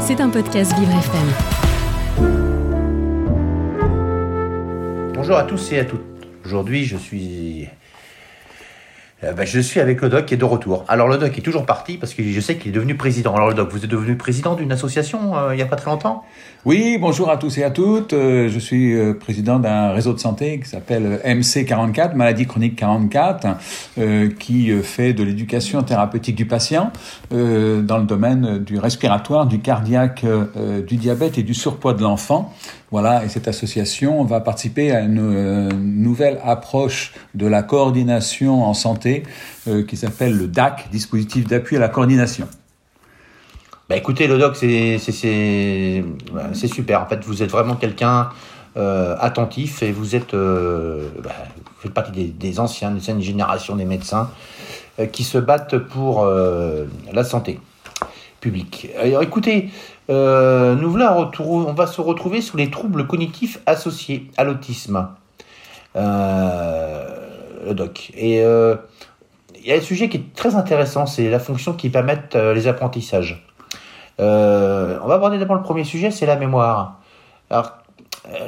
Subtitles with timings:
[0.00, 1.28] C'est un podcast Vivre FM.
[5.14, 6.00] Bonjour à tous et à toutes.
[6.44, 7.68] Aujourd'hui, je suis
[9.22, 10.84] euh, ben, je suis avec le doc qui est de retour.
[10.88, 13.34] Alors le doc est toujours parti parce que je sais qu'il est devenu président.
[13.34, 15.90] Alors le doc, vous êtes devenu président d'une association euh, il n'y a pas très
[15.90, 16.24] longtemps?
[16.64, 18.12] Oui, bonjour à tous et à toutes.
[18.12, 23.56] Euh, je suis président d'un réseau de santé qui s'appelle MC44, Maladie chronique 44,
[24.38, 26.92] qui fait de l'éducation thérapeutique du patient
[27.30, 30.24] dans le domaine du respiratoire, du cardiaque,
[30.86, 32.52] du diabète et du surpoids de l'enfant.
[32.90, 38.74] Voilà, et cette association va participer à une euh, nouvelle approche de la coordination en
[38.74, 39.22] santé
[39.68, 42.48] euh, qui s'appelle le DAC, dispositif d'appui à la coordination.
[43.88, 47.02] Bah écoutez, le doc, c'est super.
[47.02, 48.30] En fait, vous êtes vraiment quelqu'un
[48.76, 53.84] euh, attentif et vous êtes, bah, vous faites partie des anciens, des anciennes générations des
[53.84, 54.30] médecins
[55.12, 57.58] qui se battent pour la santé
[58.40, 58.88] publique.
[58.98, 59.70] Alors écoutez,
[60.08, 65.08] euh, nous voilà on va se retrouver sur les troubles cognitifs associés à l'autisme.
[65.96, 67.26] Euh,
[67.66, 68.10] le doc.
[68.16, 68.76] Et euh,
[69.56, 72.66] il y a un sujet qui est très intéressant, c'est la fonction qui permettent les
[72.66, 73.46] apprentissages.
[74.18, 74.24] on
[75.06, 76.98] va aborder d'abord le premier sujet, c'est la mémoire.
[77.50, 77.72] Alors,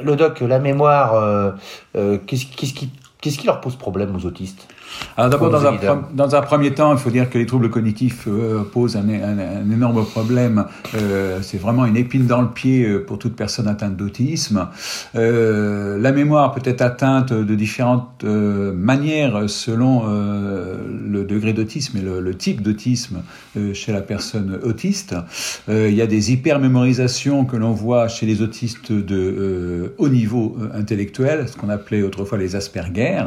[0.01, 1.53] le doc, la mémoire,
[1.93, 4.67] qu'est-ce qui leur pose problème aux autistes?
[5.15, 8.27] Alors d'abord, dans un, dans un, premier temps, il faut dire que les troubles cognitifs
[8.27, 10.65] euh, posent un, un, énorme problème.
[10.95, 14.67] Euh, c'est vraiment une épine dans le pied euh, pour toute personne atteinte d'autisme.
[15.15, 22.19] Euh, la mémoire peut être atteinte de différentes manières selon le degré d'autisme et le,
[22.19, 23.21] le type d'autisme
[23.73, 25.15] chez la personne autiste.
[25.67, 31.47] il y a des hypermémorisations que l'on voit chez les autistes de haut niveau intellectuel,
[31.47, 33.23] ce qu'on appelait autrefois les Asperger.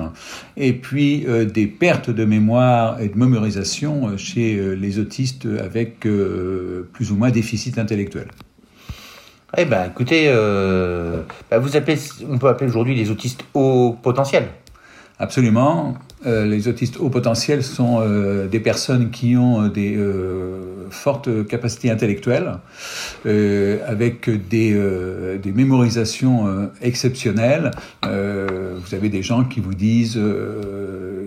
[0.57, 6.07] Et puis des pertes de mémoire et de mémorisation euh, chez euh, les autistes avec
[6.07, 8.29] euh, plus ou moins déficit intellectuel.
[9.57, 10.27] Eh ben, écoutez,
[11.51, 11.97] bah, vous appelez,
[12.29, 14.49] on peut appeler aujourd'hui les autistes haut potentiel.
[15.19, 15.95] Absolument.
[16.25, 18.01] Les autistes haut potentiel sont
[18.51, 19.99] des personnes qui ont des
[20.91, 22.59] fortes capacités intellectuelles,
[23.25, 24.75] avec des,
[25.43, 27.71] des mémorisations exceptionnelles.
[28.03, 30.19] vous avez des gens qui vous disent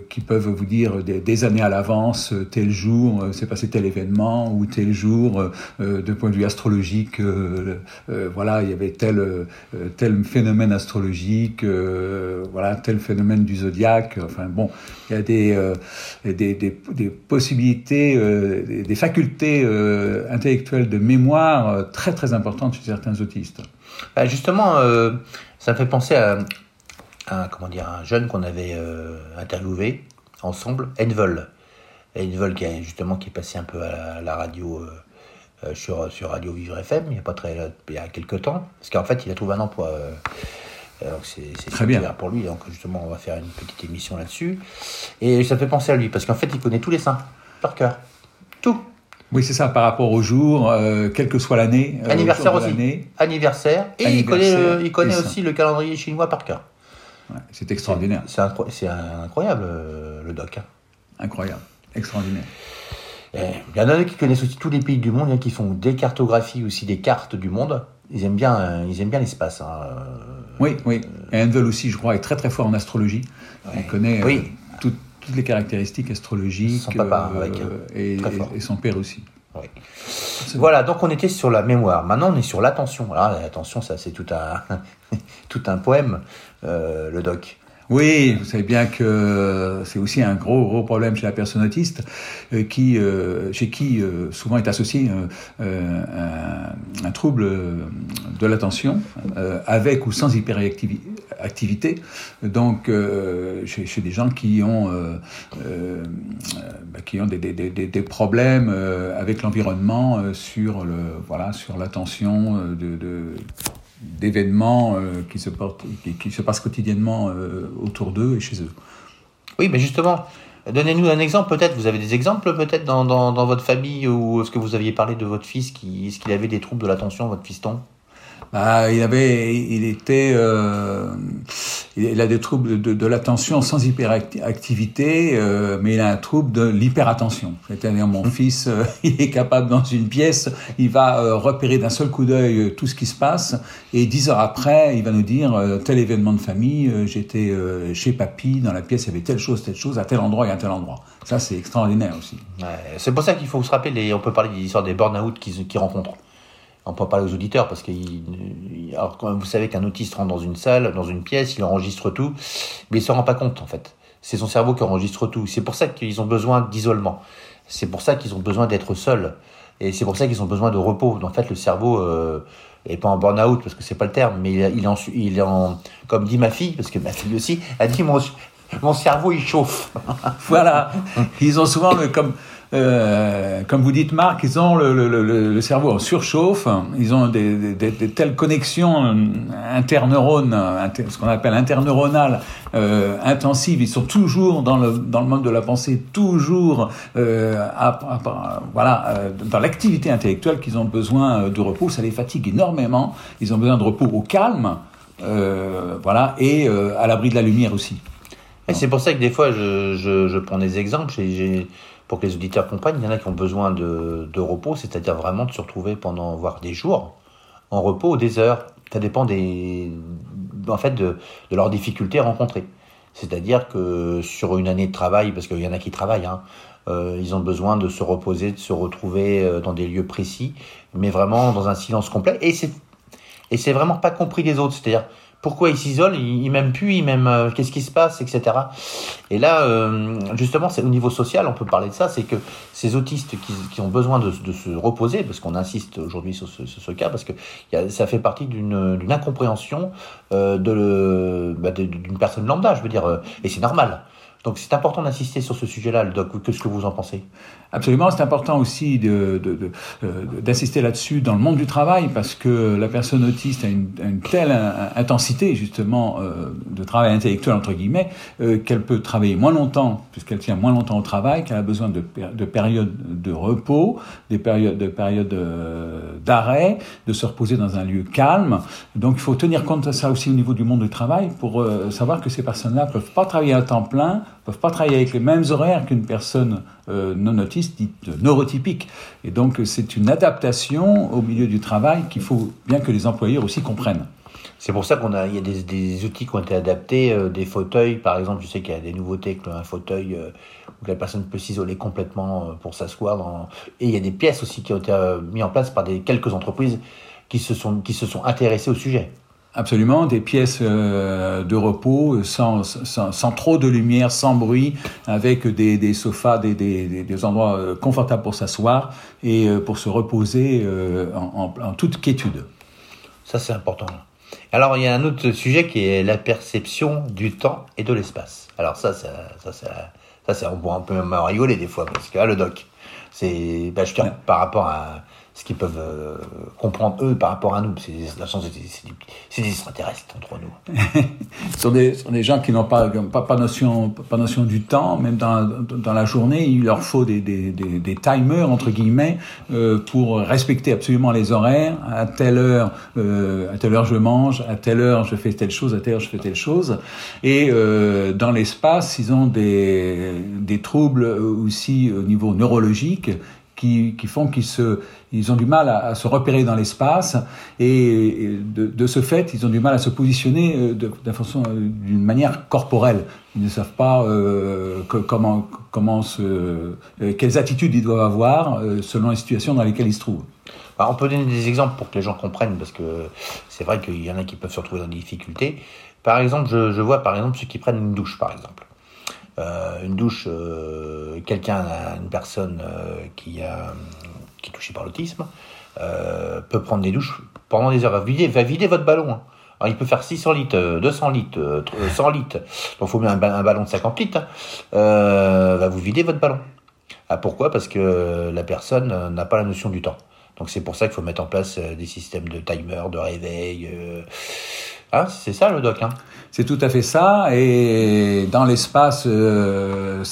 [0.09, 3.85] qui peuvent vous dire des, années à l'avance, euh, tel jour euh, s'est passé tel
[3.85, 7.21] événement, ou tel jour, euh, de point de vue astrologique,
[8.33, 9.45] voilà, il y avait tel,
[9.97, 14.17] tel phénomène astrologique, voilà, tel phénomène du zodiaque.
[14.23, 14.69] Enfin bon,
[15.09, 15.73] il y a des,
[16.23, 18.15] des, des, possibilités,
[18.83, 19.67] des, facultés
[20.29, 23.61] intellectuelles de mémoire très très importantes chez certains autistes.
[24.15, 24.75] Bah, justement,
[25.57, 26.37] ça me fait penser à
[27.51, 30.03] comment dire, un jeune qu'on avait euh, interviewé
[30.41, 31.47] ensemble, Envol.
[32.17, 34.89] Envol qui est qui est passé un peu à la, radio euh,
[35.65, 38.41] euh, sur, sur Radio Vivre FM il y a pas très il y a quelques
[38.41, 39.91] temps parce qu'en fait il a trouvé un emploi
[41.01, 44.59] donc c'est très bien pour lui donc justement on va faire une petite émission là-dessus
[45.21, 47.19] et ça fait penser à lui parce qu'en fait il connaît tous les saints
[47.61, 47.99] par cœur
[48.61, 48.81] tout
[49.31, 50.73] oui, c'est ça, par rapport au jour,
[51.13, 52.01] quelle que soit l'année.
[52.09, 53.05] Anniversaire aussi.
[53.19, 53.85] Anniversaire.
[53.99, 56.63] Et il connaît, il connaît aussi le calendrier chinois par cœur
[57.51, 58.23] c'est extraordinaire.
[58.27, 60.57] C'est incroyable, euh, le doc.
[60.57, 60.63] Hein.
[61.19, 61.61] Incroyable,
[61.95, 62.43] extraordinaire.
[63.33, 63.41] Il
[63.75, 66.63] y en a qui connaissent aussi tous les pays du monde, qui font des cartographies
[66.63, 67.85] aussi des cartes du monde.
[68.09, 69.61] Ils aiment bien, euh, ils aiment bien l'espace.
[69.61, 70.28] Hein, euh.
[70.59, 71.01] Oui, oui.
[71.31, 73.21] Et Envel aussi, je crois, est très très fort en astrologie.
[73.75, 74.21] Il connaît
[74.79, 74.95] toutes
[75.35, 76.81] les caractéristiques astrologiques.
[76.81, 77.31] Son papa,
[77.95, 78.17] et,
[78.59, 79.23] son père aussi.
[80.55, 82.05] Voilà, donc on était sur la mémoire.
[82.05, 83.13] Maintenant, on est sur l'attention.
[83.13, 84.63] L'attention, ça, c'est tout un,
[85.49, 86.21] tout un poème,
[86.63, 87.57] euh, le doc.
[87.89, 92.03] Oui, vous savez bien que c'est aussi un gros gros problème chez la personne autiste,
[92.53, 95.09] euh, qui, euh, chez qui euh, souvent est associé
[95.59, 97.49] un, trouble
[98.39, 99.01] de l'attention,
[99.65, 101.95] avec ou sans hyperactivité.
[102.43, 102.91] Donc,
[103.65, 108.69] chez, des gens qui ont bah, qui ont des, des, des, des problèmes
[109.17, 113.33] avec l'environnement sur le voilà sur l'attention de
[114.01, 115.49] d'événements euh, qui, se
[116.19, 118.71] qui, se passent quotidiennement euh, autour d'eux et chez eux.
[119.57, 120.25] Oui, mais justement,
[120.71, 121.75] donnez-nous un exemple peut-être.
[121.75, 124.93] Vous avez des exemples peut-être dans, dans, dans, votre famille ou est-ce que vous aviez
[124.93, 127.79] parlé de votre fils qui, est-ce qu'il avait des troubles de l'attention, votre fiston?
[128.51, 131.13] Bah, il avait, il était, euh,
[131.97, 136.51] il a des troubles de, de l'attention sans hyperactivité, euh, mais il a un trouble
[136.51, 137.55] de l'hyperattention.
[137.67, 138.31] C'est-à-dire mon mmh.
[138.31, 142.25] fils, euh, il est capable dans une pièce, il va euh, repérer d'un seul coup
[142.25, 143.59] d'œil tout ce qui se passe,
[143.93, 147.53] et dix heures après, il va nous dire tel événement de famille, j'étais
[147.93, 150.47] chez papy, dans la pièce il y avait telle chose, telle chose, à tel endroit
[150.47, 151.03] et à tel endroit.
[151.25, 152.37] Ça c'est extraordinaire aussi.
[152.59, 155.39] Ouais, c'est pour ça qu'il faut se rappeler, on peut parler des histoires des burn-out
[155.39, 156.13] qu'ils rencontrent
[156.85, 157.91] on peut parler aux auditeurs parce que
[158.93, 162.09] alors quand vous savez qu'un autiste rentre dans une salle, dans une pièce, il enregistre
[162.09, 162.33] tout,
[162.91, 163.95] mais il se rend pas compte en fait.
[164.21, 165.47] C'est son cerveau qui enregistre tout.
[165.47, 167.21] C'est pour ça qu'ils ont besoin d'isolement.
[167.67, 169.35] C'est pour ça qu'ils ont besoin d'être seuls.
[169.79, 171.17] Et c'est pour ça qu'ils ont besoin de repos.
[171.23, 172.45] En fait, le cerveau euh,
[172.85, 175.41] est pas en burn-out parce que c'est pas le terme, mais il est en, il
[175.41, 178.19] en, comme dit ma fille, parce que ma fille aussi a dit mon,
[178.81, 179.91] mon cerveau il chauffe.
[180.49, 180.91] voilà.
[181.39, 182.33] Ils ont souvent comme
[182.71, 186.67] euh, comme vous dites, Marc, ils ont le, cerveau en surchauffe,
[186.97, 187.75] ils ont des,
[188.15, 189.15] telles connexions
[189.71, 190.55] interneurones,
[190.95, 192.41] ce qu'on appelle interneuronales,
[192.75, 193.81] euh, intensives.
[193.81, 197.67] Ils sont toujours dans le, dans le monde de la pensée, toujours euh,
[198.73, 201.89] voilà, euh, dans l'activité intellectuelle qu'ils ont besoin de repos.
[201.89, 203.15] Ça les fatigue énormément.
[203.41, 204.77] Ils ont besoin de repos au calme,
[205.23, 207.97] euh, voilà, et à l'abri de la lumière aussi.
[208.69, 211.13] Et c'est pour ça que des fois, je, je, je prends des exemples.
[211.17, 211.67] J'ai
[212.09, 215.13] pour que les auditeurs comprennent, il y en a qui ont besoin de, repos, c'est-à-dire
[215.13, 217.13] vraiment de se retrouver pendant, voire des jours,
[217.69, 218.65] en repos ou des heures.
[218.91, 219.91] Ça dépend des,
[220.67, 221.17] en fait, de,
[221.51, 222.65] leurs difficultés rencontrées.
[223.13, 226.41] C'est-à-dire que sur une année de travail, parce qu'il y en a qui travaillent, hein,
[226.87, 230.55] euh, ils ont besoin de se reposer, de se retrouver euh, dans des lieux précis,
[230.95, 232.39] mais vraiment dans un silence complet.
[232.41, 232.71] Et c'est,
[233.51, 234.73] et c'est vraiment pas compris des autres.
[234.73, 235.05] C'est-à-dire,
[235.41, 238.41] pourquoi ils s'isolent, ils, m'aiment plus, ils m'aiment, euh, qu'est-ce qui se passe, etc.
[239.29, 242.35] Et là, euh, justement, c'est au niveau social, on peut parler de ça, c'est que
[242.73, 243.35] ces autistes
[243.71, 247.33] qui, ont besoin de, se reposer, parce qu'on insiste aujourd'hui sur ce, cas, parce que
[247.89, 249.91] ça fait partie d'une incompréhension
[250.31, 254.01] euh, de, bah, d'une personne lambda, je veux dire, euh, et c'est normal.
[254.43, 256.41] Donc c'est important d'insister sur ce sujet-là, le doc.
[256.43, 257.23] Qu'est-ce que vous en pensez?
[257.71, 262.75] Absolument, c'est important aussi d'insister de, de, là-dessus dans le monde du travail parce que
[262.75, 264.57] la personne autiste a une, telle
[264.95, 268.09] intensité justement euh, de travail intellectuel entre guillemets
[268.41, 271.89] euh, qu'elle peut travailler moins longtemps puisqu'elle tient moins longtemps au travail, qu'elle a besoin
[271.89, 272.03] de,
[272.33, 273.99] de périodes de repos,
[274.29, 278.61] des périodes de périodes euh, d'arrêt, de se reposer dans un lieu calme.
[278.95, 281.61] Donc il faut tenir compte de ça aussi au niveau du monde du travail pour
[281.61, 285.13] euh, savoir que ces personnes-là peuvent pas travailler à temps plein, peuvent pas travailler avec
[285.13, 288.87] les mêmes horaires qu'une personne euh, non autiste dite neurotypique.
[289.23, 293.43] Et donc c'est une adaptation au milieu du travail qu'il faut bien que les employeurs
[293.43, 294.07] aussi comprennent.
[294.57, 297.29] C'est pour ça qu'on a, il y a des, outils qui ont été adaptés, euh,
[297.29, 298.41] des fauteuils, par exemple.
[298.41, 300.31] Je sais qu'il y a des nouveautés, un fauteuil euh,
[300.81, 303.49] où la personne peut s'isoler complètement pour s'asseoir.
[303.79, 304.91] Et il y a des pièces aussi qui ont été
[305.31, 306.79] mis en place par quelques entreprises
[307.27, 307.83] qui se sont
[308.25, 309.11] intéressées au sujet.
[309.55, 314.75] Absolument, des pièces euh, de repos sans, sans, sans, trop de lumière, sans bruit,
[315.07, 318.93] avec des, des sofas, des, des, des, endroits euh, confortables pour s'asseoir
[319.23, 320.67] et euh, pour se reposer
[321.15, 322.45] en, en, en, toute quiétude.
[323.25, 323.87] Ça, c'est important.
[324.51, 327.93] Alors, il y a un autre sujet qui est la perception du temps et de
[327.93, 328.49] l'espace.
[328.59, 329.09] Alors ça, ça,
[329.43, 329.91] ça, ça,
[330.27, 332.67] ça, ça on pourrait un peu même rigoler des fois, parce que ah, le doc,
[333.11, 335.01] c'est, bah, je tiens, par rapport à
[335.39, 336.15] ce qu'ils peuvent euh,
[336.57, 337.73] comprendre eux par rapport à nous.
[337.77, 340.73] C'est des, des extraterrestres entre nous.
[341.55, 341.71] ce, sont
[342.11, 342.91] des, gens qui n'ont pas,
[343.37, 347.23] notion, du temps, même dans, la journée, il leur faut des,
[348.01, 349.17] timers, entre guillemets,
[349.53, 351.77] euh, pour respecter absolument les horaires.
[351.89, 355.51] À telle heure, euh, à telle heure je mange, à telle heure je fais telle
[355.51, 356.79] chose, à telle heure je fais telle chose.
[357.23, 357.49] Et
[358.13, 363.11] dans l'espace, ils ont des troubles aussi au niveau neurologique
[363.59, 364.79] qui, font qu'ils se,
[365.11, 367.17] ils ont du mal à, se repérer dans l'espace
[367.59, 373.03] et, de, ce fait, ils ont du mal à se positionner euh, d'une manière corporelle.
[373.35, 378.81] Ils ne savent pas euh, comment, comment se, euh, quelles attitudes ils doivent avoir euh,
[378.81, 380.23] selon les situations dans lesquelles ils se trouvent.
[380.77, 383.07] Bah, on peut donner des exemples pour que les gens comprennent, parce que
[383.49, 385.61] c'est vrai qu'il y en a qui peuvent se retrouver dans des difficultés.
[386.01, 388.68] Par exemple, je, je vois par exemple ceux qui prennent une douche, par exemple.
[389.39, 391.63] Euh, une douche, euh, quelqu'un,
[392.01, 395.25] une personne euh, qui, est touchée par l'autisme,
[396.49, 397.91] peut prendre des douches pendant des heures.
[397.91, 399.19] Va vider, va vider votre ballon.
[399.61, 399.67] Hein.
[399.67, 401.63] Il peut faire 600 litres, 200 litres,
[401.95, 402.37] 100 litres.
[402.79, 404.19] Donc, il faut bien un, ballon de 50 litres.
[404.73, 405.55] Hein.
[405.57, 406.39] va vous vider votre ballon.
[407.07, 407.49] Ah, pourquoi?
[407.51, 409.97] Parce que la personne n'a pas la notion du temps.
[410.37, 413.69] Donc, c'est pour ça qu'il faut mettre en place des systèmes de timer, de réveil
[414.91, 415.77] Ah, c'est ça le doc.
[415.83, 415.89] Hein.
[416.31, 417.27] C'est tout à fait ça.
[417.35, 420.03] Et dans l'espace, euh,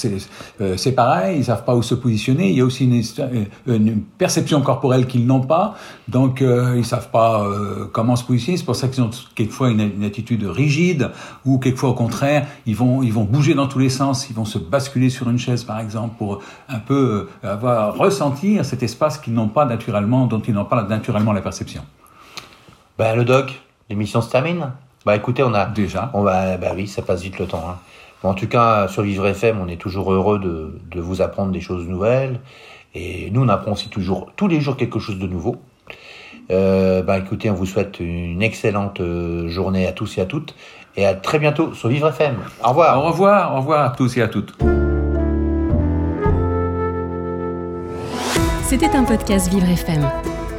[0.62, 1.40] euh, c'est pareil.
[1.40, 2.50] Ils savent pas où se positionner.
[2.50, 5.76] Il y a aussi une, euh, une perception corporelle qu'ils n'ont pas.
[6.08, 8.58] Donc, euh, ils savent pas euh, comment se positionner.
[8.58, 11.10] C'est pour ça qu'ils ont quelquefois une, une, attitude rigide,
[11.44, 14.30] ou quelquefois au contraire, ils vont ils vont bouger dans tous les sens.
[14.30, 18.84] Ils vont se basculer sur une chaise, par exemple, pour un peu avoir ressentir cet
[18.84, 21.84] espace qu'ils n'ont pas naturellement, dont ils n'ont pas naturellement la perception.
[22.98, 24.72] Ben le doc, l'émission se termine.
[25.06, 26.12] Bah écoutez, on a déjà.
[26.14, 27.64] On va, bah oui, ça passe vite le temps.
[27.70, 27.78] Hein.
[28.22, 31.52] Bon, en tout cas, sur Vivre FM, on est toujours heureux de, de, vous apprendre
[31.52, 32.40] des choses nouvelles.
[32.96, 35.58] Et nous, on apprend aussi toujours, tous les jours, quelque chose de nouveau.
[36.50, 40.56] Euh, bah écoutez, on vous souhaite une excellente euh, journée à tous et à toutes.
[40.96, 42.38] Et à très bientôt sur Vivre FM.
[42.64, 42.98] Au revoir.
[42.98, 44.58] Au revoir, au revoir à tous et à toutes.
[48.64, 50.37] C'était un podcast Vivre FM.